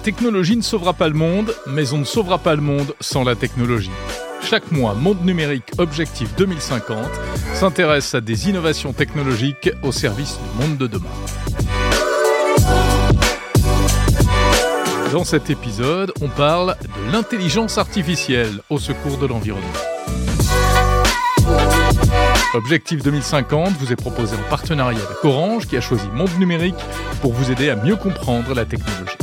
[0.00, 3.36] technologie ne sauvera pas le monde, mais on ne sauvera pas le monde sans la
[3.36, 3.90] technologie.
[4.42, 6.96] Chaque mois, Monde Numérique Objectif 2050
[7.54, 11.10] s'intéresse à des innovations technologiques au service du monde de demain.
[15.12, 19.66] Dans cet épisode, on parle de l'intelligence artificielle au secours de l'environnement.
[22.54, 26.74] Objectif 2050 vous est proposé en partenariat avec Orange qui a choisi Monde Numérique
[27.20, 29.19] pour vous aider à mieux comprendre la technologie.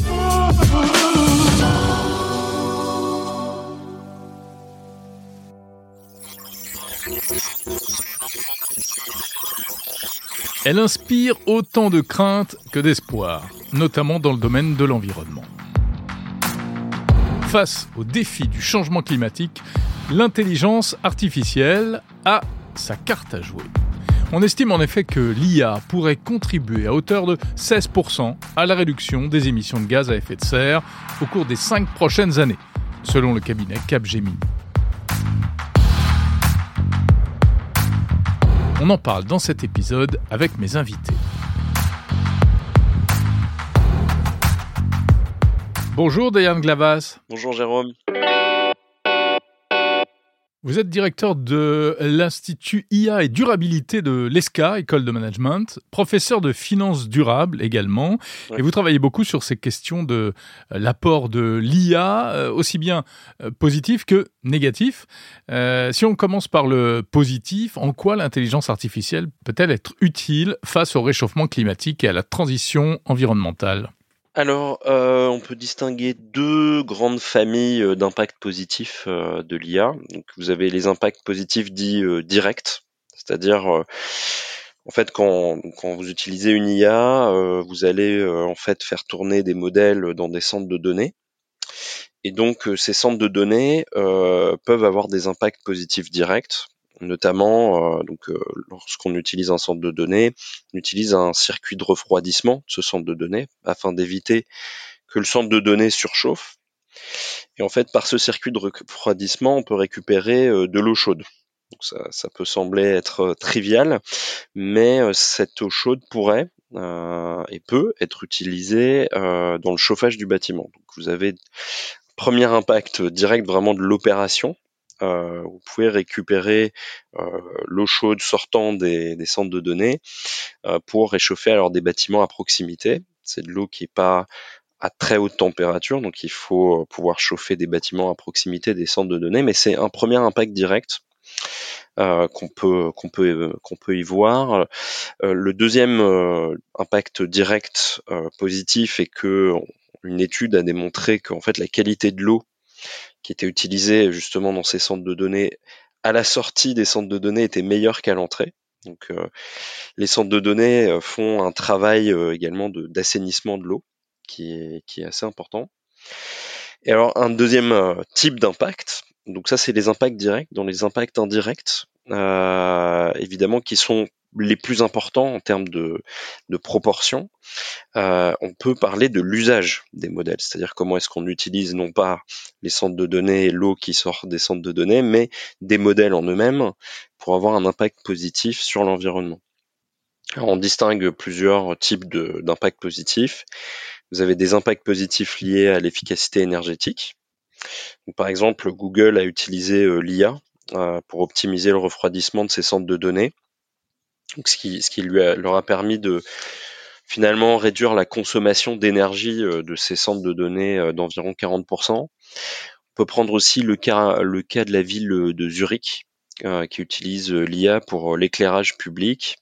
[10.69, 15.45] Elle inspire autant de craintes que d'espoir, notamment dans le domaine de l'environnement.
[17.43, 19.61] Face au défi du changement climatique,
[20.11, 22.41] l'intelligence artificielle a
[22.75, 23.63] sa carte à jouer.
[24.33, 29.27] On estime en effet que l'IA pourrait contribuer à hauteur de 16% à la réduction
[29.27, 30.81] des émissions de gaz à effet de serre
[31.21, 32.59] au cours des cinq prochaines années,
[33.03, 34.35] selon le cabinet Capgemini.
[38.79, 41.15] On en parle dans cet épisode avec mes invités.
[45.95, 47.17] Bonjour Diane Glavas.
[47.27, 47.93] Bonjour Jérôme.
[50.67, 56.51] Vous êtes directeur de l'Institut IA et durabilité de l'ESCA, école de management, professeur de
[56.51, 58.19] finances durables également,
[58.57, 60.33] et vous travaillez beaucoup sur ces questions de
[60.73, 63.05] euh, l'apport de l'IA, euh, aussi bien
[63.41, 65.05] euh, positif que négatif.
[65.93, 71.01] si on commence par le positif, en quoi l'intelligence artificielle peut-elle être utile face au
[71.01, 73.91] réchauffement climatique et à la transition environnementale?
[74.37, 79.95] Alors, euh, on peut distinguer deux grandes familles euh, d'impacts positifs euh, de l'IA.
[80.37, 82.83] Vous avez les impacts positifs dits directs,
[83.15, 87.31] c'est-à-dire en fait quand, quand, vous utilisez une IA,
[87.65, 91.15] vous allez en fait faire tourner des modèles dans des centres de données.
[92.23, 96.67] Et donc, ces centres de données peuvent avoir des impacts positifs directs
[97.01, 100.33] notamment euh, donc euh, lorsqu'on utilise un centre de données,
[100.73, 104.45] on utilise un circuit de refroidissement de ce centre de données afin d'éviter
[105.07, 106.57] que le centre de données surchauffe.
[107.57, 111.23] Et en fait, par ce circuit de refroidissement, on peut récupérer euh, de l'eau chaude.
[111.71, 113.99] Donc ça, ça, peut sembler être trivial,
[114.55, 120.71] mais cette eau chaude pourrait et peut être utilisée dans le chauffage du bâtiment.
[120.73, 121.35] Donc vous avez
[122.15, 124.55] premier impact direct vraiment de l'opération,
[125.01, 126.73] euh, vous pouvez récupérer
[127.17, 129.99] euh, l'eau chaude sortant des, des, centres de données
[130.65, 133.01] euh, pour réchauffer alors des bâtiments à proximité.
[133.23, 134.27] C'est de l'eau qui est pas
[134.79, 139.09] à très haute température, donc il faut pouvoir chauffer des bâtiments à proximité des centres
[139.09, 141.01] de données, mais c'est un premier impact direct
[141.99, 144.67] euh, qu'on peut qu'on peut qu'on peut y voir.
[145.23, 148.01] Euh, le deuxième euh, impact direct
[148.37, 149.53] positif est que
[150.03, 152.43] une étude a démontré qu'en fait la qualité de l'eau
[153.23, 155.51] qui était utilisé justement dans ces centres de données
[156.03, 158.53] à la sortie des centres de données était meilleur qu'à l'entrée.
[158.85, 159.27] Donc euh,
[159.97, 163.83] les centres de données euh, font un travail euh, également d'assainissement de, l'eau
[164.27, 165.69] qui est, qui est assez important.
[166.83, 170.47] Et alors un deuxième type d'impact, donc ça c'est les impacts directs.
[170.51, 174.07] Dans les impacts indirects, évidemment qui sont
[174.39, 176.01] les plus importants en termes de,
[176.49, 177.29] de proportion,
[177.95, 182.21] euh, on peut parler de l'usage des modèles, c'est-à-dire comment est-ce qu'on utilise non pas
[182.61, 185.29] les centres de données, l'eau qui sort des centres de données, mais
[185.61, 186.71] des modèles en eux-mêmes
[187.17, 189.41] pour avoir un impact positif sur l'environnement.
[190.35, 193.45] on distingue plusieurs types d'impacts positifs.
[194.11, 197.15] Vous avez des impacts positifs liés à l'efficacité énergétique.
[198.15, 200.37] par exemple, Google a utilisé euh, l'IA euh,
[201.07, 203.33] pour optimiser le refroidissement de ses centres de données
[204.45, 206.21] ce qui, ce qui lui leur a permis de
[207.05, 211.93] finalement réduire la consommation d'énergie euh, de ces centres de données euh, d'environ 40%.
[211.93, 212.09] On
[212.95, 216.05] peut prendre aussi le cas, le cas de la ville de Zurich,
[216.43, 219.37] euh, qui utilise l'IA pour l'éclairage public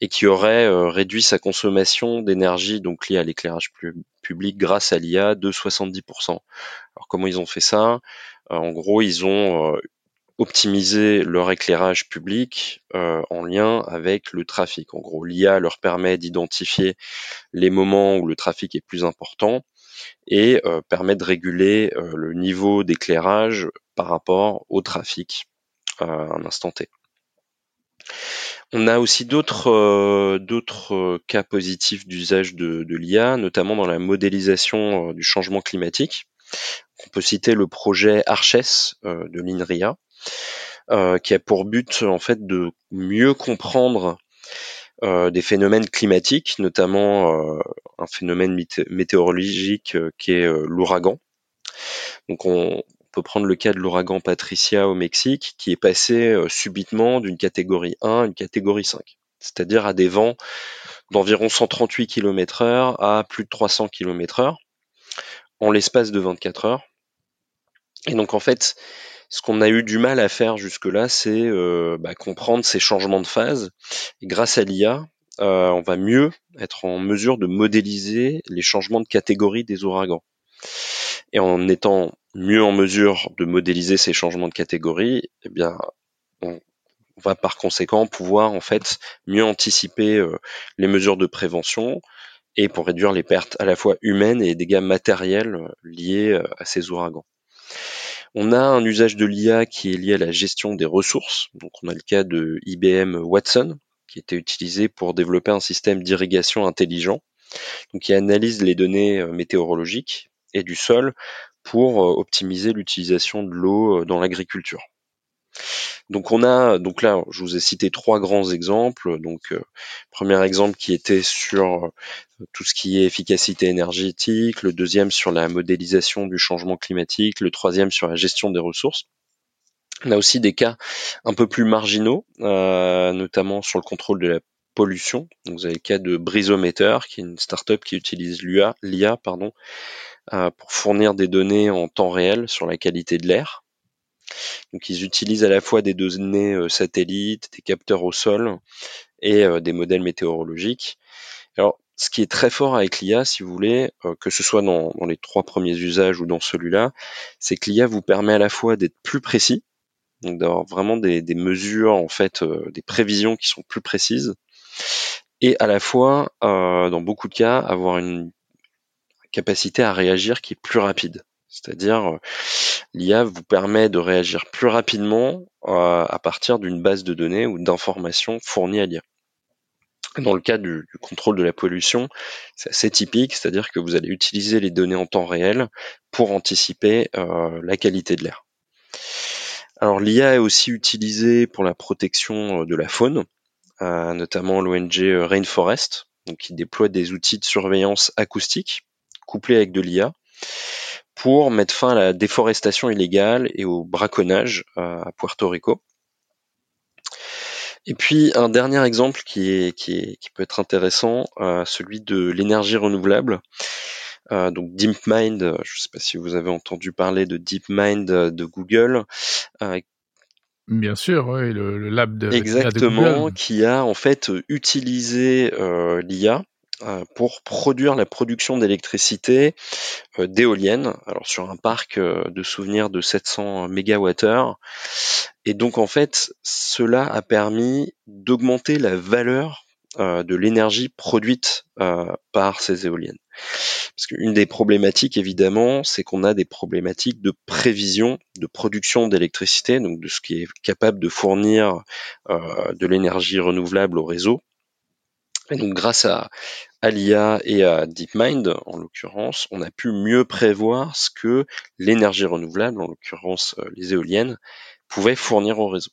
[0.00, 3.72] et qui aurait réduit sa consommation d'énergie donc liée à l'éclairage
[4.22, 6.30] public grâce à l'IA de 70%.
[6.30, 8.00] Alors comment ils ont fait ça?
[8.50, 9.76] En gros, ils ont
[10.38, 14.94] optimiser leur éclairage public euh, en lien avec le trafic.
[14.94, 16.94] En gros, l'IA leur permet d'identifier
[17.52, 19.62] les moments où le trafic est plus important
[20.28, 25.48] et euh, permet de réguler euh, le niveau d'éclairage par rapport au trafic
[25.98, 26.88] à un instant T.
[28.72, 35.12] On a aussi d'autres d'autres cas positifs d'usage de, de l'IA, notamment dans la modélisation
[35.12, 36.26] du changement climatique.
[37.04, 40.07] On peut citer le projet Arches de l'INRIA, euh,
[41.22, 44.18] qui a pour but en fait de mieux comprendre
[45.02, 47.60] des phénomènes climatiques, notamment
[47.98, 51.18] un phénomène météorologique qui est l'ouragan.
[52.28, 52.82] Donc on
[53.12, 57.96] peut prendre le cas de l'ouragan Patricia au Mexique, qui est passé subitement d'une catégorie
[58.02, 60.36] 1 à une catégorie 5, c'est-à-dire à des vents
[61.10, 64.58] d'environ 138 km heure à plus de 300 km heure
[65.60, 66.82] en l'espace de 24 heures.
[68.06, 68.74] Et donc en fait,
[69.28, 73.20] ce qu'on a eu du mal à faire jusque-là, c'est euh, bah, comprendre ces changements
[73.20, 73.70] de phase.
[74.22, 75.06] Grâce à l'IA,
[75.40, 80.22] euh, on va mieux être en mesure de modéliser les changements de catégorie des ouragans.
[81.32, 85.76] Et en étant mieux en mesure de modéliser ces changements de catégorie, eh bien,
[86.42, 86.60] on,
[87.22, 90.38] va par conséquent pouvoir en fait mieux anticiper euh,
[90.78, 92.00] les mesures de prévention
[92.56, 96.40] et pour réduire les pertes à la fois humaines et les dégâts matériels euh, liés
[96.58, 97.26] à ces ouragans.
[98.34, 101.48] On a un usage de l'IA qui est lié à la gestion des ressources.
[101.54, 106.02] Donc on a le cas de IBM Watson qui était utilisé pour développer un système
[106.02, 107.20] d'irrigation intelligent,
[107.92, 111.12] donc qui analyse les données météorologiques et du sol
[111.62, 114.80] pour optimiser l'utilisation de l'eau dans l'agriculture.
[116.10, 119.18] Donc on a donc là je vous ai cité trois grands exemples.
[119.20, 119.60] Donc euh,
[120.10, 125.32] premier exemple qui était sur euh, tout ce qui est efficacité énergétique, le deuxième sur
[125.32, 129.04] la modélisation du changement climatique, le troisième sur la gestion des ressources.
[130.04, 130.76] On a aussi des cas
[131.24, 134.40] un peu plus marginaux, euh, notamment sur le contrôle de la
[134.74, 135.28] pollution.
[135.44, 139.52] Donc vous avez le cas de Brisometer, qui est une startup qui utilise l'IA, pardon,
[140.30, 143.64] pour fournir des données en temps réel sur la qualité de l'air.
[144.72, 148.58] Donc ils utilisent à la fois des données euh, satellites, des capteurs au sol
[149.20, 150.98] et euh, des modèles météorologiques.
[151.56, 154.62] Alors ce qui est très fort avec l'IA, si vous voulez, euh, que ce soit
[154.62, 156.92] dans, les trois premiers usages ou dans celui-là,
[157.40, 159.64] c'est que l'IA vous permet à la fois d'être plus précis,
[160.22, 164.34] d'avoir vraiment des, mesures, en fait, des prévisions qui sont plus précises,
[165.40, 168.32] et à la fois, dans beaucoup de cas, avoir une
[169.30, 171.24] capacité à réagir qui est plus rapide.
[171.48, 172.18] C'est-à-dire,
[172.92, 177.58] l'IA vous permet de réagir plus rapidement euh, à partir d'une base de données ou
[177.58, 179.00] d'informations fournies à l'IA.
[180.18, 182.08] Dans le cas du, contrôle de la pollution,
[182.56, 185.68] c'est assez typique, c'est-à-dire que vous allez utiliser les données en temps réel
[186.10, 188.44] pour anticiper euh, la qualité de l'air.
[189.80, 193.24] Alors l'IA est aussi utilisée pour la protection euh, de la faune,
[193.80, 198.82] notamment l'ONG Rainforest, donc qui déploie des outils de surveillance acoustique
[199.24, 200.12] couplés avec de l'IA
[201.18, 205.82] pour mettre fin à la déforestation illégale et au braconnage euh, à Puerto Rico.
[207.86, 212.76] Et puis un dernier exemple qui, est, qui, peut être intéressant, euh, celui de l'énergie
[212.76, 213.40] renouvelable.
[214.30, 218.44] Euh, donc DeepMind, je ne sais pas si vous avez entendu parler de DeepMind de
[218.44, 219.04] Google.
[220.68, 225.50] Bien sûr, oui, le, lab de exactement, qui a en fait utilisé
[226.06, 226.42] l'IA euh,
[227.14, 229.54] pour produire la production d'électricité
[230.18, 234.54] euh, d'éoliennes, alors sur un parc euh, de souvenirs de 700 MWh.
[235.44, 239.64] Et donc en fait, cela a permis d'augmenter la valeur
[239.98, 241.64] de l'énergie produite
[242.32, 243.18] par ces éoliennes.
[243.96, 249.80] Parce qu'une des problématiques, évidemment, c'est qu'on a des problématiques de prévision, de production d'électricité,
[249.80, 251.82] donc de ce qui est capable de fournir
[252.28, 254.42] de l'énergie renouvelable au réseau.
[255.56, 256.30] Donc grâce à,
[256.82, 261.46] à l'IA et à DeepMind, en l'occurrence, on a pu mieux prévoir ce que
[261.78, 264.38] l'énergie renouvelable, en l'occurrence euh, les éoliennes,
[264.88, 265.90] pouvait fournir au réseau.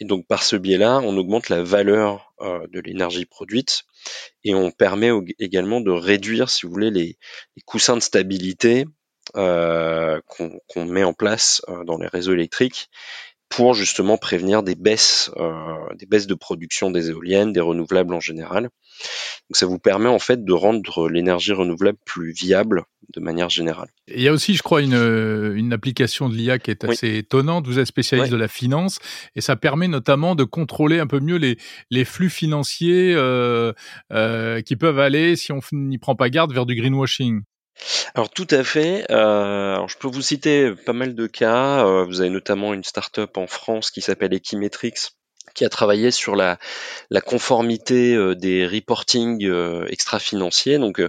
[0.00, 3.82] Et donc par ce biais-là, on augmente la valeur euh, de l'énergie produite
[4.42, 7.18] et on permet également de réduire, si vous voulez, les,
[7.66, 8.86] coussins de stabilité
[9.36, 12.88] euh, qu'on met en place dans les réseaux électriques
[13.48, 15.30] pour justement prévenir des baisses,
[15.96, 18.64] des baisses de production des éoliennes, des renouvelables en général.
[18.64, 22.84] Donc ça vous permet en fait de rendre l'énergie renouvelable plus viable
[23.14, 23.88] de manière générale.
[24.08, 27.66] Il y a aussi, je crois, une, une application de l'IA qui est assez étonnante.
[27.66, 28.98] Vous êtes spécialiste de la finance
[29.36, 31.58] et ça permet notamment de contrôler un peu mieux les,
[31.90, 33.72] les flux financiers euh,
[34.12, 37.42] euh, qui peuvent aller, si on n'y prend pas garde, vers du greenwashing.
[38.14, 39.04] Alors tout à fait.
[39.10, 41.86] Euh, alors, je peux vous citer pas mal de cas.
[41.86, 44.94] Euh, vous avez notamment une start-up en France qui s'appelle Equimetrix
[45.54, 46.58] qui a travaillé sur la,
[47.10, 49.48] la conformité euh, des reporting
[49.88, 50.78] extra-financiers.
[50.78, 51.00] Donc,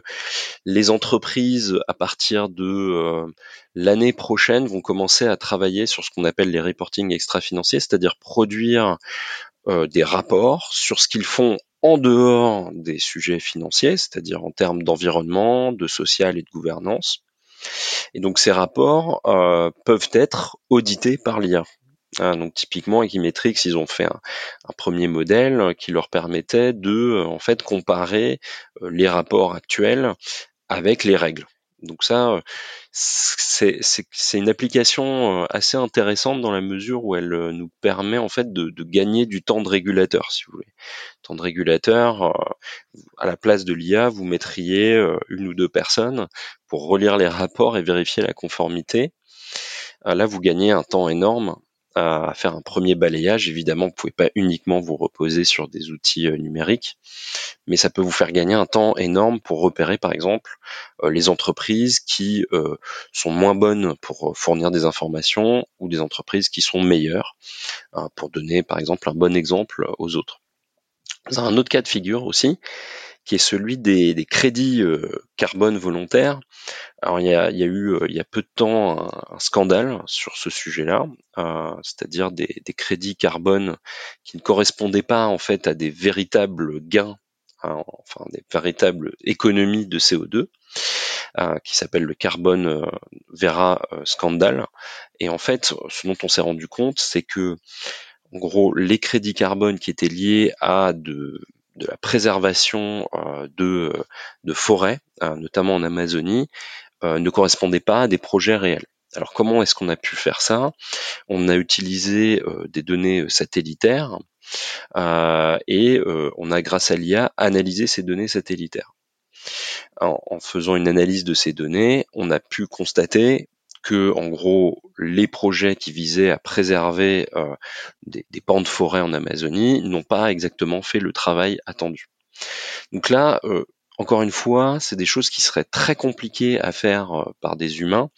[0.66, 3.26] les entreprises, à partir de
[3.74, 8.98] l'année prochaine, vont commencer à travailler sur ce qu'on appelle les reporting extra-financiers, c'est-à-dire produire
[9.68, 15.72] des rapports sur ce qu'ils font en dehors des sujets financiers, c'est-à-dire en termes d'environnement,
[15.72, 17.24] de social et de gouvernance.
[18.14, 19.22] Et donc ces rapports
[19.86, 21.64] peuvent être audités par l'IA.
[22.20, 24.20] Hein, donc typiquement, Equimetrix, ils ont fait un,
[24.78, 28.40] premier modèle qui leur permettait de en fait comparer
[28.82, 30.14] les rapports actuels
[30.70, 31.46] avec les règles.
[31.86, 32.42] Donc ça,
[32.92, 33.80] c'est
[34.34, 39.26] une application assez intéressante dans la mesure où elle nous permet en fait de, gagner
[39.26, 40.74] du temps de régulateur, si vous voulez.
[41.22, 42.34] Temps de régulateur,
[43.18, 44.96] à la place de l'IA, vous mettriez
[45.30, 46.28] une ou deux personnes
[46.68, 49.14] pour relire les rapports et vérifier la conformité.
[50.06, 51.56] Là, vous gagnez un temps énorme
[51.96, 53.48] à faire un premier balayage.
[53.48, 56.98] Évidemment, vous pouvez pas uniquement vous reposer sur des outils euh, numériques,
[57.68, 60.58] mais ça peut vous faire gagner un temps énorme pour repérer, par exemple,
[61.04, 62.78] euh, les entreprises qui euh,
[63.14, 67.38] sont moins bonnes pour fournir des informations ou des entreprises qui sont meilleures,
[67.94, 70.42] hein, pour donner, par exemple, un bon exemple aux autres.
[71.38, 72.60] un autre cas de figure aussi,
[73.26, 74.84] qui est celui des, crédits
[75.36, 76.40] carbone volontaires.
[77.02, 80.36] Alors il y a, eu euh, il y a peu de temps un, scandale sur
[80.38, 81.06] ce sujet-là,
[81.38, 83.78] euh, c'est-à-dire des, crédits carbone
[84.24, 87.16] qui ne correspondaient pas en fait à des véritables gains,
[87.62, 90.48] hein, enfin des véritables économies de CO2,
[91.38, 92.90] euh, qui s'appelle le carbone
[93.30, 94.66] Vera scandale.
[95.20, 97.56] Et en fait, ce dont on s'est rendu compte, c'est que
[98.34, 101.40] en gros, les crédits carbone qui étaient liés à de,
[101.76, 103.08] de la préservation
[103.58, 103.92] de,
[104.44, 106.48] de forêts, notamment en Amazonie,
[107.04, 108.86] euh, ne correspondaient pas à des projets réels.
[109.16, 110.72] Alors comment est-ce qu'on a pu faire ça?
[111.28, 114.18] On a utilisé euh, des données euh, satellitaires
[114.96, 116.00] et
[116.38, 118.94] on a grâce à l'IA analysé ces données satellitaires.
[120.00, 123.50] En, faisant une analyse de ces données, on a pu constater
[123.86, 127.30] que en gros les projets qui visaient à préserver
[128.06, 132.08] des, des pans de forêt en Amazonie n'ont pas exactement fait le travail attendu.
[132.92, 133.40] Donc là,
[133.98, 137.80] encore une fois, c'est des choses qui seraient très compliquées à faire euh, par des
[137.80, 138.10] humains,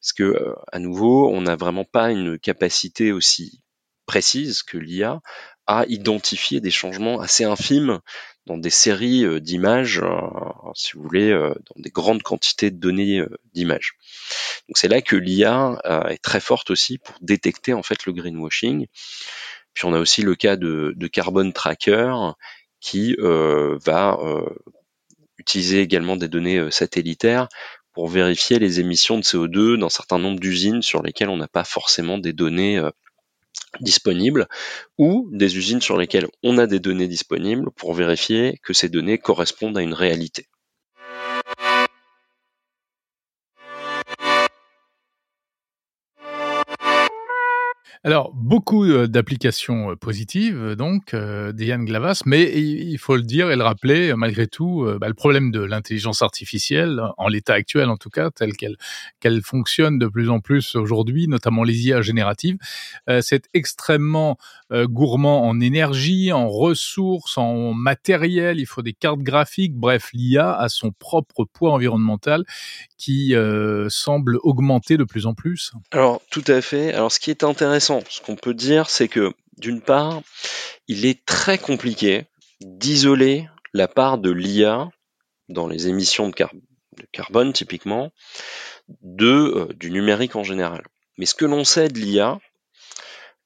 [0.00, 3.62] parce que euh, à nouveau, on n'a vraiment pas une capacité aussi
[4.06, 5.20] précise que l'IA
[5.66, 8.00] à identifier des changements assez infimes
[8.48, 10.02] dans des séries euh, d'images,
[10.74, 13.22] si vous voulez, dans des grandes quantités de données
[13.54, 13.94] d'images.
[14.68, 15.78] Donc c'est là que l'IA
[16.10, 18.86] est très forte aussi pour détecter en fait le greenwashing.
[19.74, 22.12] Puis on a aussi le cas de, Carbon Tracker
[22.80, 24.18] qui va
[25.38, 27.48] utiliser également des données euh, satellitaires
[27.92, 31.64] pour vérifier les émissions de CO2 dans certains nombre d'usines sur lesquelles on n'a pas
[31.64, 32.90] forcément des données euh,
[33.80, 34.46] disponibles
[34.98, 39.18] ou des usines sur lesquelles on a des données disponibles pour vérifier que ces données
[39.18, 40.46] correspondent à une réalité.
[48.04, 51.14] Alors, beaucoup euh, d'applications euh, positives, euh, donc,
[51.54, 55.50] Diane Glavas, mais il faut le dire et le rappeler, malgré tout, bah, le problème
[55.50, 60.40] de l'intelligence artificielle, en l'état actuel en tout cas, tel qu'elle fonctionne de plus en
[60.40, 62.56] plus aujourd'hui, notamment les IA génératives,
[63.20, 64.38] c'est extrêmement
[64.72, 70.68] gourmand en énergie, en ressources, en matériel, il faut des cartes graphiques, bref, l'IA a
[70.68, 72.44] son propre poids environnemental
[72.96, 73.34] qui
[73.88, 75.72] semble augmenter de plus en plus.
[75.92, 76.92] Alors, tout à fait.
[76.92, 80.22] Alors, ce qui est intéressant, ce qu'on peut dire, c'est que d'une part,
[80.86, 82.26] il est très compliqué
[82.60, 84.88] d'isoler la part de l'IA
[85.48, 86.34] dans les émissions de,
[87.12, 88.10] carbone typiquement
[89.02, 90.82] de euh, du numérique en général.
[91.16, 92.38] Mais ce que l'on sait de l'IA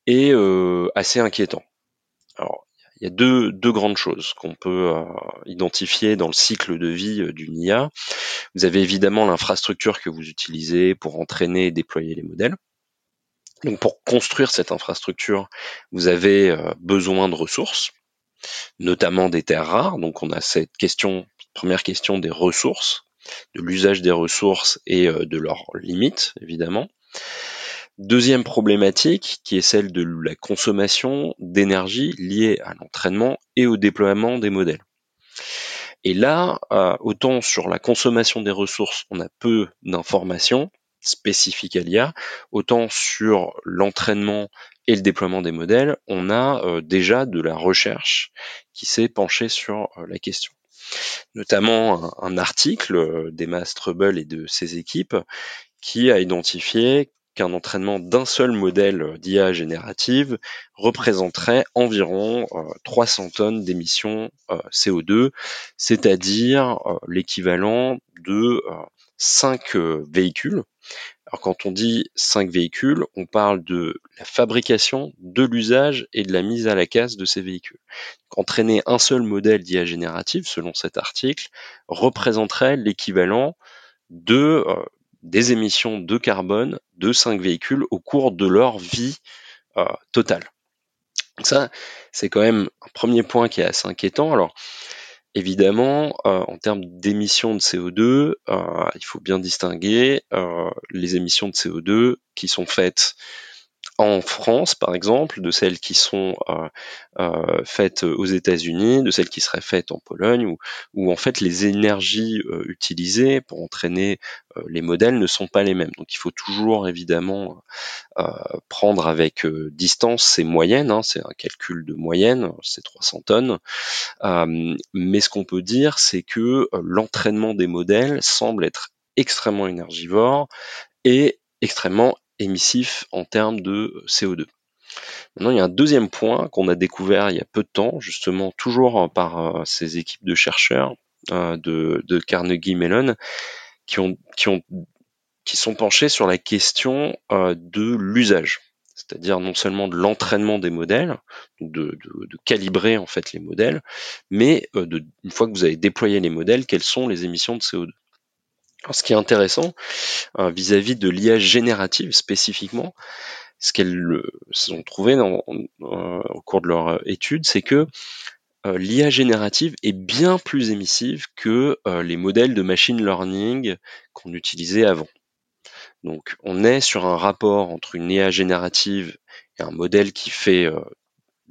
[0.06, 1.62] est euh, assez inquiétant.
[2.36, 2.66] Alors,
[3.00, 5.04] il y a deux, grandes choses qu'on peut euh,
[5.46, 7.90] identifier dans le cycle de vie d'une IA.
[8.54, 12.56] Vous avez évidemment l'infrastructure que vous utilisez pour entraîner et déployer les modèles.
[13.64, 15.48] Donc pour construire cette infrastructure,
[15.92, 17.92] vous avez euh, besoin de ressources,
[18.78, 19.98] notamment des terres rares.
[19.98, 23.04] Donc on a cette question, première question des ressources,
[23.54, 26.88] de l'usage des ressources et euh, de leurs limites, évidemment.
[27.98, 34.38] Deuxième problématique, qui est celle de la consommation d'énergie liée à l'entraînement et au déploiement
[34.38, 34.82] des modèles.
[36.02, 40.70] Et là, euh, autant sur la consommation des ressources, on a peu d'informations,
[41.02, 42.14] spécifique à l'IA,
[42.52, 44.48] autant sur l'entraînement
[44.86, 48.32] et le déploiement des modèles, on a euh, déjà de la recherche
[48.72, 50.52] qui s'est penchée sur euh, la question.
[51.34, 55.16] Notamment un, article euh, d'Emma Strubel et de ses équipes
[55.80, 60.38] qui a identifié qu'un entraînement d'un seul modèle d'IA générative
[60.74, 62.46] représenterait environ
[62.84, 64.30] 300 tonnes d'émissions
[64.70, 65.30] CO2,
[65.78, 66.78] c'est-à-dire
[67.08, 68.60] l'équivalent de
[69.16, 69.76] 5
[70.10, 70.62] véhicules
[71.32, 76.32] alors quand on dit cinq véhicules, on parle de la fabrication, de l'usage et de
[76.32, 77.78] la mise à la casse de ces véhicules.
[78.36, 81.48] entraîner un seul modèle d'IA générative, selon cet article,
[81.88, 83.56] représenterait l'équivalent
[84.10, 84.84] de euh,
[85.22, 89.16] des émissions de carbone de cinq véhicules au cours de leur vie
[90.10, 90.44] totale.
[91.38, 91.70] Donc ça,
[92.10, 94.34] c'est quand même un premier point qui est assez inquiétant.
[94.34, 94.54] Alors,
[95.34, 100.22] évidemment, en termes d'émissions de CO2, il faut bien distinguer
[100.90, 103.14] les émissions de CO2 qui sont faites
[104.04, 106.68] en France, par exemple, de celles qui sont euh,
[107.18, 110.56] euh, faites aux États-Unis, de celles qui seraient faites en Pologne,
[110.94, 114.18] où, en fait les énergies euh, utilisées pour entraîner
[114.68, 115.92] les modèles ne sont pas les mêmes.
[115.96, 117.64] Donc il faut toujours évidemment
[118.68, 123.58] prendre avec distance ces moyennes, hein, c'est un calcul de moyenne, c'est 300 tonnes.
[124.92, 130.48] mais ce qu'on peut dire, c'est que l'entraînement des modèles semble être extrêmement énergivore
[131.04, 134.46] et extrêmement émissif en termes de CO2.
[135.36, 137.68] Maintenant, il y a un deuxième point qu'on a découvert il y a peu de
[137.72, 140.94] temps, justement toujours par euh, ces équipes de chercheurs
[141.30, 143.14] euh, de, Carnegie Mellon,
[143.86, 144.62] qui, ont, qui, ont,
[145.44, 148.60] qui sont penchés sur la question euh, de l'usage,
[148.94, 151.16] c'est-à-dire non seulement de l'entraînement des modèles,
[151.60, 151.98] de,
[152.44, 153.80] calibrer en fait les modèles,
[154.30, 157.88] mais une fois que vous avez déployé les modèles, quelles sont les émissions de CO2
[158.90, 159.74] ce qui est intéressant
[160.38, 162.94] euh, vis-à-vis de l'IA générative spécifiquement,
[163.58, 164.22] ce qu'elles
[164.70, 165.44] ont trouvé dans,
[165.78, 167.86] au cours de leur euh, étude, c'est que
[168.66, 173.76] euh, l'IA générative est bien plus émissive que les modèles de machine learning
[174.12, 175.08] qu'on utilisait avant.
[176.02, 179.16] Donc on est sur un rapport entre une IA générative
[179.58, 180.68] et un modèle qui fait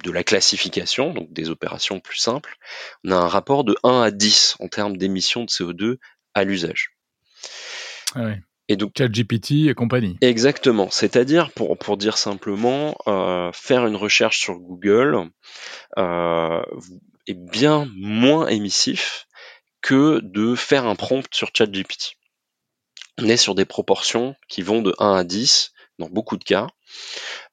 [0.02, 2.56] de la classification, donc des opérations plus simples.
[3.04, 5.98] On a un rapport de 1 à 10 en termes d'émissions de CO2
[6.34, 6.91] à l'usage.
[8.14, 8.34] Ah
[8.68, 10.16] et donc ChatGPT et compagnie.
[10.20, 10.88] Exactement.
[10.90, 15.28] C'est-à-dire, pour, pour dire simplement, euh, faire une recherche sur Google
[15.98, 16.62] euh,
[17.26, 19.26] est bien moins émissif
[19.82, 22.16] que de faire un prompt sur ChatGPT.
[23.18, 26.68] On est sur des proportions qui vont de 1 à 10 dans beaucoup de cas.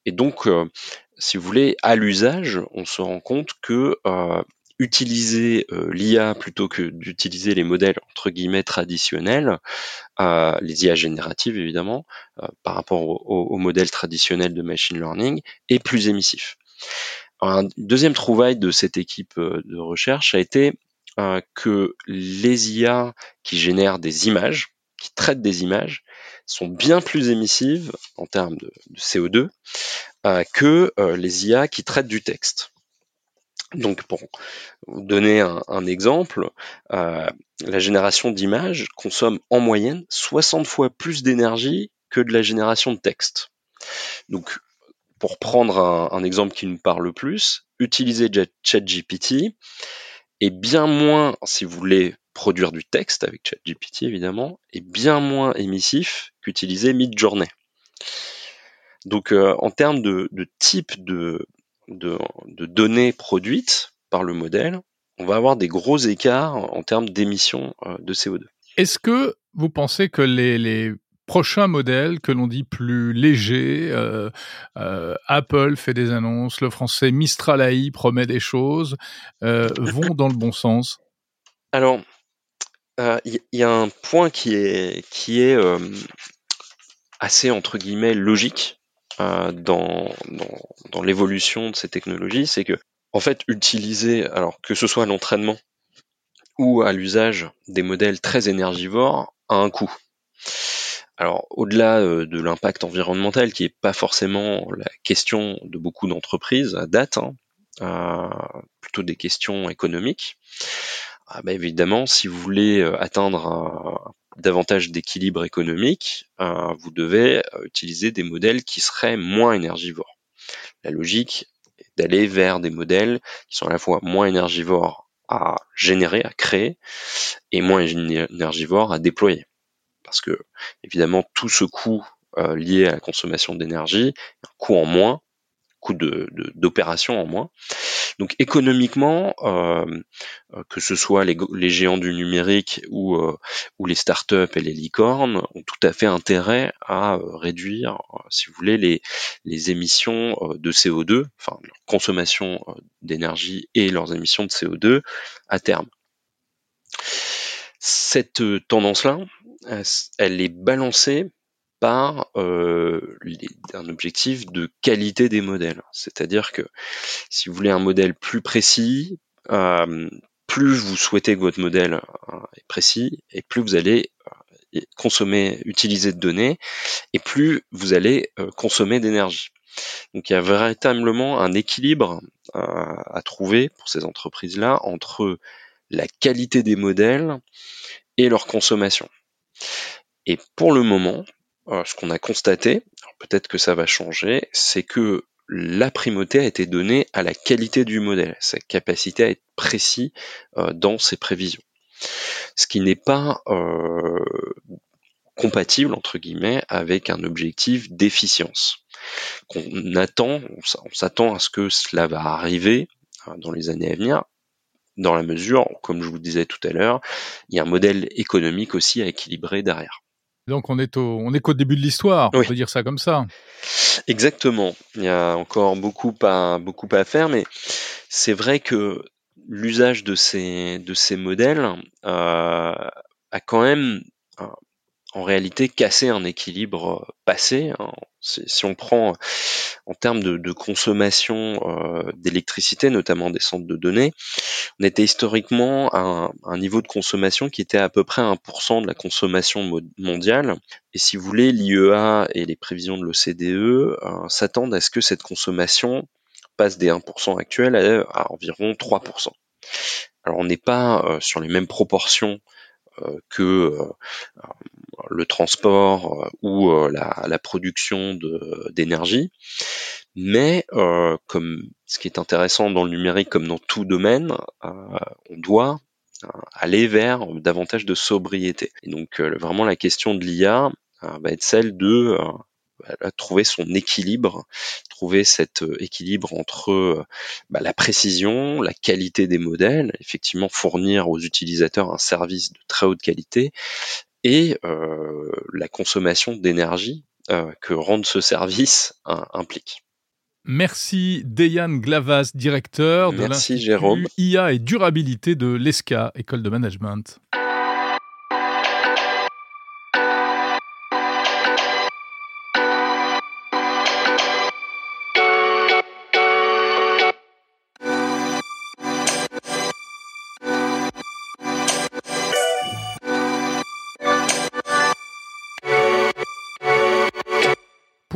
[0.06, 0.70] Et donc, euh,
[1.18, 3.98] si vous voulez, à l'usage, on se rend compte que
[4.80, 9.60] utiliser euh, l'IA plutôt que d'utiliser les modèles entre guillemets traditionnels,
[10.22, 12.06] euh, les IA génératives évidemment,
[12.42, 16.56] euh, par rapport au, modèle traditionnel de machine learning, est plus émissif.
[17.42, 20.74] un deuxième trouvaille de cette équipe de recherche a été
[21.54, 23.14] que les IA
[23.44, 26.04] qui génèrent des images, qui traitent des images,
[26.46, 29.50] sont bien plus émissives en termes de CO2
[30.54, 32.72] que les IA qui traitent du texte.
[33.76, 34.20] Donc pour
[34.88, 36.50] vous donner un, exemple,
[36.92, 37.30] euh,
[37.62, 43.00] la génération d'images consomme en moyenne 60 fois plus d'énergie que de la génération de
[43.00, 43.52] texte.
[44.28, 44.58] Donc
[45.20, 45.78] pour prendre
[46.12, 48.30] un, exemple qui nous parle le plus, utiliser
[48.64, 49.56] ChatGPT
[50.42, 55.54] est bien moins, si vous voulez produire du texte avec ChatGPT évidemment, est bien moins
[55.54, 57.50] émissif qu'utiliser Midjourney.
[59.06, 61.46] Donc euh, en termes de, de type de,
[61.90, 62.18] de,
[62.66, 64.80] données produites par le modèle,
[65.18, 68.44] on va avoir des gros écarts en termes d'émissions euh, de CO2.
[68.78, 70.94] Est-ce que vous pensez que les,
[71.28, 74.32] prochains modèles que l'on dit plus légers, euh,
[74.80, 78.96] euh, Apple fait des annonces, le français Mistral AI promet des choses,
[79.42, 80.98] vont dans le bon sens?
[81.72, 82.00] Alors,
[83.26, 85.56] il y, a un point qui est, qui est
[87.20, 88.79] assez, entre guillemets, logique
[89.20, 90.14] euh, dans,
[90.92, 92.78] dans, l'évolution de ces technologies, c'est que
[93.12, 95.58] en fait utiliser, alors que ce soit à l'entraînement
[96.58, 99.94] ou à l'usage des modèles très énergivores, a un coût.
[101.18, 106.76] Alors au-delà euh, de l'impact environnemental, qui est pas forcément la question de beaucoup d'entreprises
[106.76, 107.36] à date, hein,
[107.82, 108.30] euh,
[108.80, 110.38] plutôt des questions économiques.
[111.28, 118.12] Ah bah évidemment, si vous voulez atteindre davantage d'équilibre économique, euh, vous devez euh, utiliser
[118.12, 120.18] des modèles qui seraient moins énergivores.
[120.84, 121.48] La logique
[121.78, 126.34] est d'aller vers des modèles qui sont à la fois moins énergivores à générer, à
[126.34, 126.78] créer,
[127.52, 129.46] et moins énergivores à déployer.
[130.04, 130.40] Parce que,
[130.84, 132.04] évidemment, tout ce coût
[132.38, 135.22] euh, lié à la consommation d'énergie, un coût en moins,
[135.80, 137.50] coût d'opération de, en moins.
[138.20, 139.86] Donc économiquement, euh,
[140.54, 143.38] euh, que ce soit les, géants du numérique ou, euh,
[143.80, 147.98] ou les startups et les licornes, ont tout à fait intérêt à réduire,
[148.30, 149.02] si vous voulez, les,
[149.46, 152.60] les émissions de CO2, enfin leur consommation
[153.02, 155.02] d'énergie et leurs émissions de CO2
[155.48, 155.88] à terme.
[157.80, 159.20] Cette tendance-là,
[160.18, 161.32] elle est balancée
[161.80, 163.18] par euh,
[163.74, 165.82] un objectif de qualité des modèles.
[165.92, 166.64] C'est-à-dire que
[167.30, 170.10] si vous voulez un modèle plus précis, euh,
[170.48, 174.12] plus vous souhaitez que votre modèle euh, est précis et plus vous allez
[174.96, 176.60] consommer, utiliser de données
[177.14, 179.50] et plus vous allez consommer d'énergie.
[180.14, 182.22] Donc il y a véritablement un équilibre
[182.54, 185.40] à trouver pour ces entreprises-là entre
[185.90, 187.40] la qualité des modèles
[188.18, 189.10] et leur consommation.
[190.28, 191.26] Et pour le moment,
[191.86, 192.84] ce qu'on a constaté,
[193.20, 197.84] peut-être que ça va changer, c'est que la primauté a été donnée à la qualité
[197.84, 200.14] du modèle, sa capacité à être précis
[200.58, 201.64] euh, dans ses prévisions.
[202.56, 204.20] Ce qui n'est pas euh,
[205.36, 208.86] compatible, entre guillemets, avec un objectif d'efficience.
[209.48, 212.88] Qu'on attend, on s'attend à ce que cela va arriver
[213.26, 214.24] hein, dans les années à venir,
[214.98, 217.02] dans la mesure, comme je vous le disais tout à l'heure,
[217.50, 220.04] il y a un modèle économique aussi à équilibrer derrière.
[220.50, 222.98] Donc on est au, on est qu'au début de l'histoire, on peut dire ça comme
[222.98, 223.26] ça.
[224.08, 224.76] Exactement.
[224.96, 227.44] Il y a encore beaucoup à, beaucoup à faire, mais
[228.10, 229.04] c'est vrai que
[229.48, 231.66] l'usage de ces, de ces modèles
[232.06, 232.74] euh,
[233.32, 234.02] a quand même
[235.14, 237.72] en réalité casser un équilibre euh, passé.
[237.80, 237.92] Hein.
[238.22, 239.14] Si on prend
[239.86, 244.12] en termes de, consommation euh, d'électricité, notamment des centres de données,
[244.80, 248.88] on était historiquement à un, niveau de consommation qui était à peu près 1% de
[248.88, 250.58] la consommation mondiale.
[250.94, 255.02] Et si vous voulez, l'IEA et les prévisions de l'OCDE euh, s'attendent à ce que
[255.02, 256.08] cette consommation
[256.58, 259.30] passe des 1% actuels à, environ 3%.
[260.26, 262.42] Alors on n'est pas sur les mêmes proportions
[263.30, 263.78] que
[265.10, 268.18] le transport euh, ou euh, la, production
[268.72, 269.32] d'énergie.
[270.16, 275.38] Mais euh, comme ce qui est intéressant dans le numérique comme dans tout domaine, on
[275.38, 275.80] doit
[276.54, 278.72] aller vers davantage de sobriété.
[278.84, 282.18] Et donc vraiment la question de l'IA va être celle de
[283.18, 284.46] trouver son équilibre,
[284.90, 287.06] trouver cet équilibre entre
[287.50, 292.86] bah, la précision, la qualité des modèles, effectivement fournir aux utilisateurs un service de très
[292.86, 293.52] haute qualité,
[294.24, 298.94] et euh, la consommation d'énergie euh, que rendre ce service
[299.34, 299.84] implique.
[300.46, 307.20] Merci Dejan Glavas, directeur de l'Institut IA et durabilité de l'ESCA, école de management.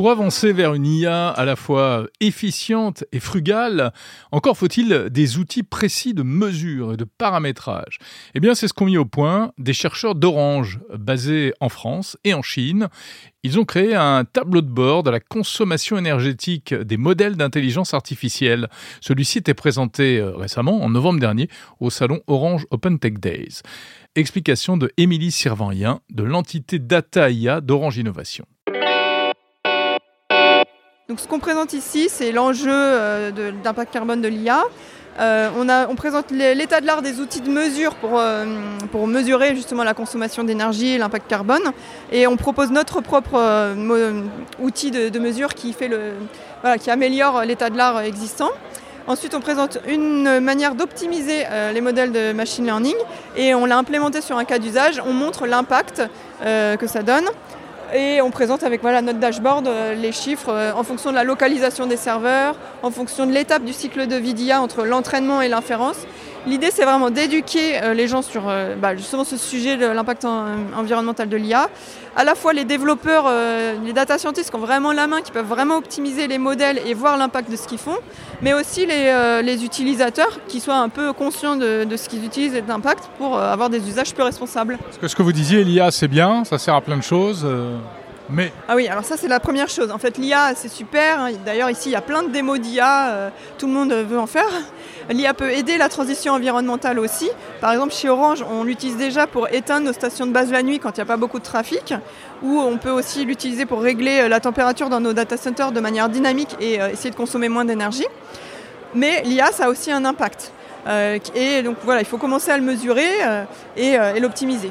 [0.04, 3.90] Pour avancer vers une IA à la fois efficiente et frugale,
[4.32, 7.96] encore faut-il des outils précis de mesure et de paramétrage.
[8.34, 12.34] Eh bien, c'est ce qu'ont mis au point des chercheurs d'Orange, basés en France et
[12.34, 12.88] en Chine.
[13.44, 18.68] Ils ont créé un tableau de bord de la consommation énergétique des modèles d'intelligence artificielle.
[19.00, 21.48] Celui-ci était présenté euh, récemment, en novembre dernier,
[21.80, 23.62] au salon Orange Open Tech Days.
[24.16, 28.44] Explication de Émilie Sirvanien de l'entité Data IA d'Orange Innovation.
[31.10, 33.30] Donc ce qu'on présente ici, c'est l'enjeu euh,
[33.62, 34.62] d'impact carbone de l'IA.
[35.20, 35.50] Euh,
[35.90, 38.46] on, présente l'état de l'art des outils de mesure pour, euh,
[38.90, 41.72] pour mesurer justement la consommation d'énergie et l'impact carbone.
[42.10, 43.74] Et on propose notre propre
[44.58, 46.14] outil de, mesure qui, fait le,
[46.80, 48.50] qui améliore l'état de l'art existant.
[49.06, 52.96] Ensuite, on présente une manière d'optimiser les modèles de machine learning
[53.36, 55.02] et on l'a implémenté sur un cas d'usage.
[55.06, 56.02] On montre l'impact
[56.42, 57.26] que ça donne.
[57.92, 61.24] Et on présente avec voilà, notre dashboard euh, les chiffres euh, en fonction de la
[61.24, 65.48] localisation des serveurs, en fonction de l'étape du cycle de vie d'IA entre l'entraînement et
[65.48, 66.06] l'inférence.
[66.46, 68.42] L'idée, c'est vraiment d'éduquer euh, les gens sur
[68.80, 71.68] bah, justement ce sujet de l'impact environnemental de l'IA.
[72.16, 73.28] À la fois les développeurs,
[73.84, 76.94] les data scientists qui ont vraiment la main, qui peuvent vraiment optimiser les modèles et
[76.94, 77.96] voir l'impact de ce qu'ils font,
[78.40, 82.68] mais aussi les, utilisateurs qui soient un peu conscients de, ce qu'ils utilisent et de
[82.68, 84.78] l'impact pour avoir des usages plus responsables.
[84.78, 87.44] Parce que ce que vous disiez, l'IA, c'est bien, ça sert à plein de choses.
[88.68, 89.90] Ah oui, alors ça c'est la première chose.
[89.90, 91.28] En fait, l'IA c'est super.
[91.44, 94.26] D'ailleurs, ici il y a plein de démos d'IA, euh, tout le monde veut en
[94.26, 94.48] faire.
[95.10, 97.28] L'IA peut aider la transition environnementale aussi.
[97.60, 100.78] Par exemple, chez Orange, on l'utilise déjà pour éteindre nos stations de base la nuit
[100.78, 101.92] quand il n'y a pas beaucoup de trafic,
[102.42, 105.80] ou on peut aussi l'utiliser pour régler euh, la température dans nos data centers de
[105.80, 108.06] manière dynamique et euh, essayer de consommer moins d'énergie.
[108.94, 110.52] Mais l'IA, ça a aussi un impact.
[111.34, 113.08] et donc voilà, il faut commencer à le mesurer
[113.76, 114.70] et l'optimiser.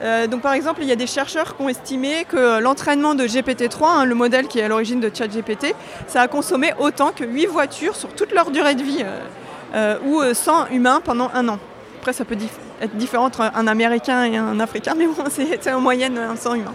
[0.00, 3.24] Euh, donc par exemple, il y a des chercheurs qui ont estimé que l'entraînement de
[3.24, 5.74] GPT-3, hein, le modèle qui est à l'origine de ChatGPT,
[6.06, 9.20] ça a consommé autant que 8 voitures sur toute leur durée de vie, euh,
[9.74, 11.58] euh, ou 100 humains pendant un an.
[12.00, 12.36] Après, ça peut
[12.80, 16.74] être différent entre un Américain et un Africain, mais bon, c'est en moyenne 100 humains.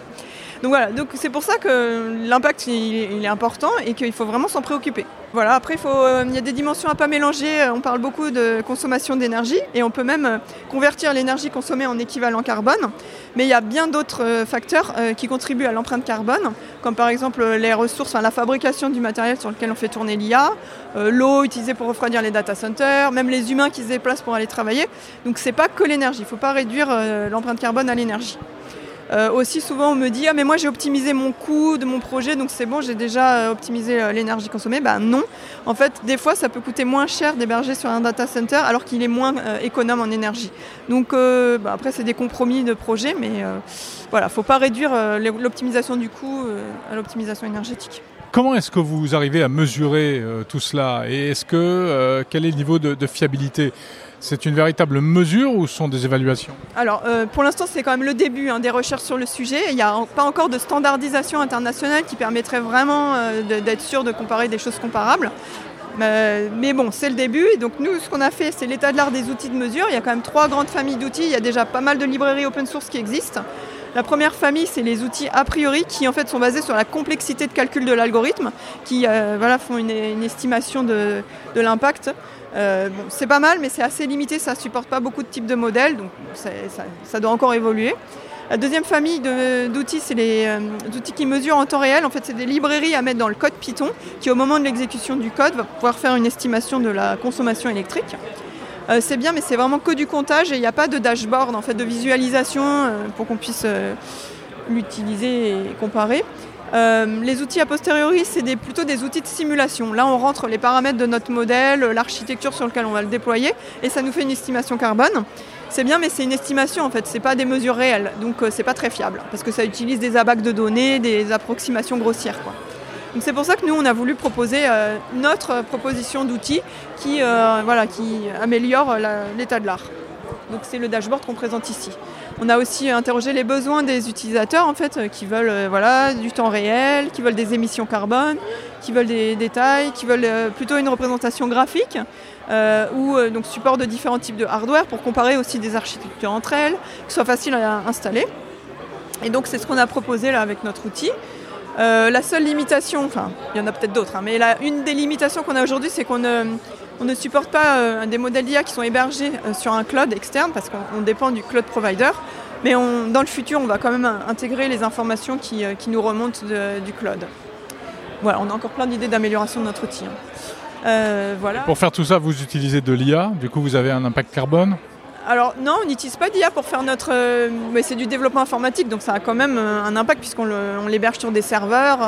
[0.64, 4.62] Donc voilà, donc c'est pour ça que l'impact est important et qu'il faut vraiment s'en
[4.62, 5.06] préoccuper.
[5.34, 7.70] Voilà, après il, euh, y a des dimensions à pas mélanger.
[7.74, 10.38] On parle beaucoup de consommation d'énergie et on peut même euh,
[10.70, 12.90] convertir l'énergie consommée en équivalent carbone.
[13.36, 17.10] Mais il y a bien d'autres euh, facteurs qui contribuent à l'empreinte carbone, comme par
[17.10, 20.52] exemple les ressources, la fabrication du matériel sur lequel on fait tourner l'IA,
[20.96, 24.48] l'eau utilisée pour refroidir les data centers, même les humains qui se déplacent pour aller
[24.48, 24.88] travailler.
[25.26, 26.20] Donc c'est pas que l'énergie.
[26.20, 26.88] Il ne faut pas réduire
[27.30, 28.38] l'empreinte carbone à l'énergie.
[29.12, 32.00] Euh, aussi souvent on me dit ah mais moi j'ai optimisé mon coût de mon
[32.00, 34.82] projet donc c'est bon j'ai déjà euh, optimisé euh, l'énergie consommée.
[34.82, 35.24] Ben non.
[35.66, 38.84] En fait des fois ça peut coûter moins cher d'héberger sur un data center alors
[38.84, 40.52] qu'il est moins économe en énergie.
[40.90, 43.44] Donc bah, après c'est des compromis de projet mais
[44.12, 46.46] voilà faut pas réduire l'optimisation du coût
[46.92, 48.02] à l'optimisation énergétique.
[48.32, 51.04] Comment est-ce que vous arrivez à mesurer tout cela?
[51.08, 53.74] Et est-ce que quel est le niveau de fiabilité?
[54.20, 58.04] C'est une véritable mesure ou sont des évaluations Alors, euh, pour l'instant, c'est quand même
[58.04, 59.70] le début hein, des recherches sur le sujet.
[59.70, 64.12] Il n'y a pas encore de standardisation internationale qui permettrait vraiment euh, d'être sûr de
[64.12, 65.32] comparer des choses comparables.
[66.02, 67.46] Euh, mais bon, c'est le début.
[67.54, 69.86] Et donc nous, ce qu'on a fait, c'est l'état de l'art des outils de mesure.
[69.90, 71.24] Il y a quand même trois grandes familles d'outils.
[71.24, 73.42] Il y a déjà pas mal de librairies open source qui existent.
[73.98, 76.86] La première famille, c'est les outils a priori qui en fait sont basés sur la
[76.86, 78.52] complexité de calcul de l'algorithme,
[78.86, 81.24] qui voilà, font une, estimation de
[81.56, 82.14] l'impact.
[82.56, 85.46] Euh, c'est pas mal, mais c'est assez limité, ça ne supporte pas beaucoup de types
[85.46, 86.10] de modèles, donc
[87.04, 87.94] ça, doit encore évoluer.
[88.50, 90.60] La deuxième famille d'outils, c'est les euh,
[90.96, 92.06] outils qui mesurent en temps réel.
[92.06, 93.90] En fait, c'est des librairies à mettre dans le code Python
[94.22, 97.70] qui, au moment de l'exécution du code, va pouvoir faire une estimation de la consommation
[97.70, 98.16] électrique.
[98.90, 100.98] Euh, c'est bien, mais c'est vraiment que du comptage et il n'y a pas de
[100.98, 102.64] dashboard, en fait, de visualisation
[103.16, 103.66] pour qu'on puisse
[104.70, 106.24] l'utiliser et comparer.
[106.74, 109.94] Euh, les outils a posteriori, c'est plutôt des outils de simulation.
[109.94, 113.54] Là, on rentre les paramètres de notre modèle, l'architecture sur laquelle on va le déployer,
[113.84, 115.24] et ça nous fait une estimation carbone.
[115.70, 118.50] C'est bien, mais c'est une estimation en fait, c'est pas des mesures réelles, donc euh,
[118.52, 122.40] c'est pas très fiable, parce que ça utilise des abacs de données, des approximations grossières.
[123.20, 126.62] C'est pour ça que nous, on a voulu proposer euh, notre proposition d'outils
[126.98, 128.96] qui, voilà, qui améliore
[129.38, 129.84] l'état de l'art.
[130.52, 131.92] Donc c'est le dashboard qu'on présente ici.
[132.40, 136.14] On a aussi interrogé les besoins des utilisateurs en fait, euh, qui veulent euh, voilà,
[136.14, 138.38] du temps réel, qui veulent des émissions carbone,
[138.82, 141.98] qui veulent des détails, qui veulent euh, plutôt une représentation graphique
[142.96, 146.76] ou donc support de différents types de hardware pour comparer aussi des architectures entre elles,
[146.76, 148.26] que ce soit facile à installer.
[149.22, 151.12] Et donc c'est ce qu'on a proposé là avec notre outil.
[151.78, 155.44] La seule limitation, enfin il y en a peut-être d'autres, hein, mais une des limitations
[155.44, 156.24] qu'on a aujourd'hui c'est qu'on
[157.00, 160.12] on ne supporte pas euh, des modèles d'IA qui sont hébergés euh, sur un cloud
[160.14, 162.12] externe parce qu'on dépend du cloud provider.
[162.64, 166.40] Mais dans le futur, on va quand même intégrer les informations qui, euh, nous remontent
[166.84, 167.20] du cloud.
[168.24, 170.06] Voilà, on a encore plein d'idées d'amélioration de notre outil.
[170.06, 171.36] Hein.
[171.66, 173.32] Pour faire tout ça, vous utilisez de l'IA.
[173.40, 174.76] Du coup, vous avez un impact carbone
[175.28, 177.12] alors non, on n'utilise pas d'IA pour faire notre...
[177.74, 181.32] mais c'est du développement informatique, donc ça a quand même un impact puisqu'on l'héberge sur
[181.32, 182.00] des serveurs.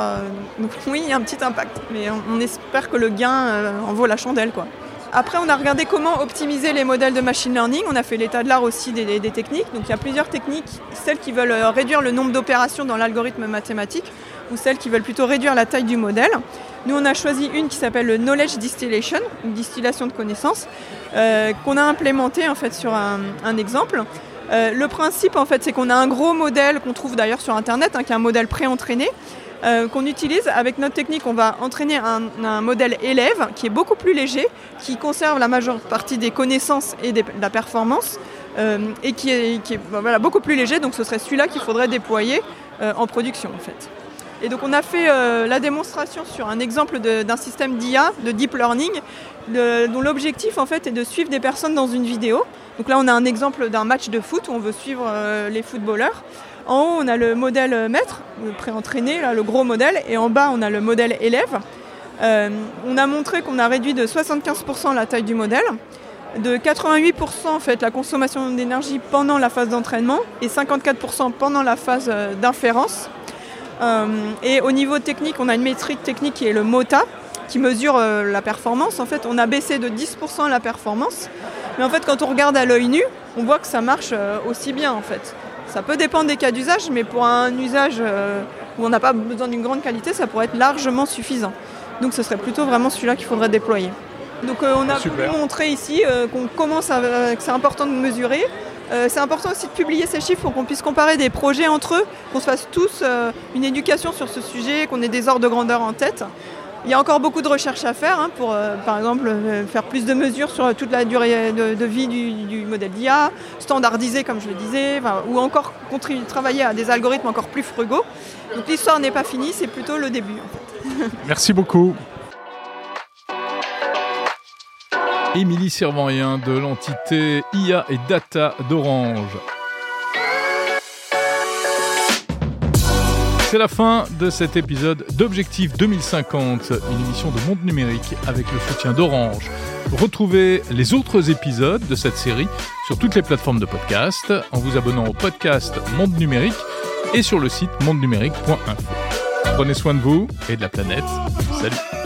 [0.58, 1.80] donc oui, a un petit impact.
[1.92, 4.52] Mais on, espère que le gain en vaut la chandelle.
[4.52, 4.66] quoi.
[5.12, 7.82] Après, on a regardé comment optimiser les modèles de machine learning.
[7.88, 9.66] On a fait l'état de l'art aussi des, techniques.
[9.74, 12.96] Donc il y a plusieurs techniques, celles qui veulent euh, réduire le nombre d'opérations dans
[12.96, 14.04] l'algorithme mathématique
[14.52, 16.30] ou celles qui veulent plutôt réduire la taille du modèle.
[16.86, 20.66] Nous, on a choisi une qui s'appelle le knowledge distillation, une distillation de connaissances,
[21.14, 24.02] euh, qu'on a implémentée en fait sur un, exemple.
[24.50, 27.54] Euh, le principe, en fait, c'est qu'on a un gros modèle qu'on trouve d'ailleurs sur
[27.54, 29.10] Internet, hein, qui est un modèle pré-entraîné,
[29.62, 30.48] euh, qu'on utilise.
[30.48, 34.96] Avec notre technique, on va entraîner un, modèle élève qui est beaucoup plus léger, qui
[34.96, 38.18] conserve la majeure partie des connaissances et de la performance,
[39.02, 40.80] et qui est, bah, beaucoup plus léger.
[40.80, 42.40] Donc ce serait celui-là qu'il faudrait déployer
[42.80, 43.99] en production en fait.
[44.42, 45.06] Et donc on a fait
[45.46, 48.90] la démonstration sur un exemple d'un système d'IA, de deep learning,
[49.48, 52.42] dont l'objectif en fait est de suivre des personnes dans une vidéo.
[52.78, 55.06] Donc là on a un exemple d'un match de foot où on veut suivre
[55.50, 56.24] les footballeurs.
[56.66, 60.50] En haut, on a le modèle maître, le pré-entraîné, le gros modèle, et en bas,
[60.52, 61.60] on a le modèle élève.
[62.22, 62.50] Euh,
[62.86, 65.64] on a montré qu'on a réduit de 75% la taille du modèle,
[66.38, 71.76] de 88% en fait la consommation d'énergie pendant la phase d'entraînement et 54% pendant la
[71.76, 73.08] phase euh, d'inférence.
[73.80, 74.06] Euh,
[74.42, 77.04] et au niveau technique, on a une métrique technique qui est le MOTA,
[77.48, 79.00] qui mesure la performance.
[79.00, 81.28] En fait, on a baissé de 10% la performance.
[81.78, 83.02] Mais en fait, quand on regarde à l'œil nu,
[83.36, 84.14] on voit que ça marche
[84.46, 85.34] aussi bien en fait.
[85.70, 88.42] Ça peut dépendre des cas d'usage, mais pour un usage euh,
[88.76, 91.52] où on n'a pas besoin d'une grande qualité, ça pourrait être largement suffisant.
[92.02, 93.90] Donc ce serait plutôt vraiment celui-là qu'il faudrait déployer.
[94.42, 97.00] Donc euh, on a montrer ici euh, qu'on commence à,
[97.36, 98.44] que c'est important de mesurer.
[99.08, 102.04] C'est important aussi de publier ces chiffres pour qu'on puisse comparer des projets entre eux,
[102.32, 103.02] qu'on se fasse tous
[103.54, 106.24] une éducation sur ce sujet, qu'on ait des ordres de grandeur en tête.
[106.84, 109.66] Il y a encore beaucoup de recherches à faire hein, pour, euh, par exemple, euh,
[109.66, 114.40] faire plus de mesures sur toute la durée de, vie du, modèle d'IA, standardiser, comme
[114.40, 115.74] je le disais, ou encore
[116.26, 118.02] travailler à des algorithmes encore plus frugaux.
[118.56, 120.32] Donc l'histoire n'est pas finie, c'est plutôt le début.
[121.26, 121.94] Merci beaucoup.
[125.34, 129.38] Émilie Servanien de l'entité IA et Data d'Orange.
[133.50, 138.58] C'est la fin de cet épisode d'Objectif 2050, une émission de Monde Numérique avec le
[138.60, 139.50] soutien d'Orange.
[139.92, 142.48] Retrouvez les autres épisodes de cette série
[142.86, 146.54] sur toutes les plateformes de podcast en vous abonnant au podcast Monde Numérique
[147.14, 148.94] et sur le site mondenumérique.info.
[149.56, 151.04] Prenez soin de vous et de la planète.
[151.60, 151.99] Salut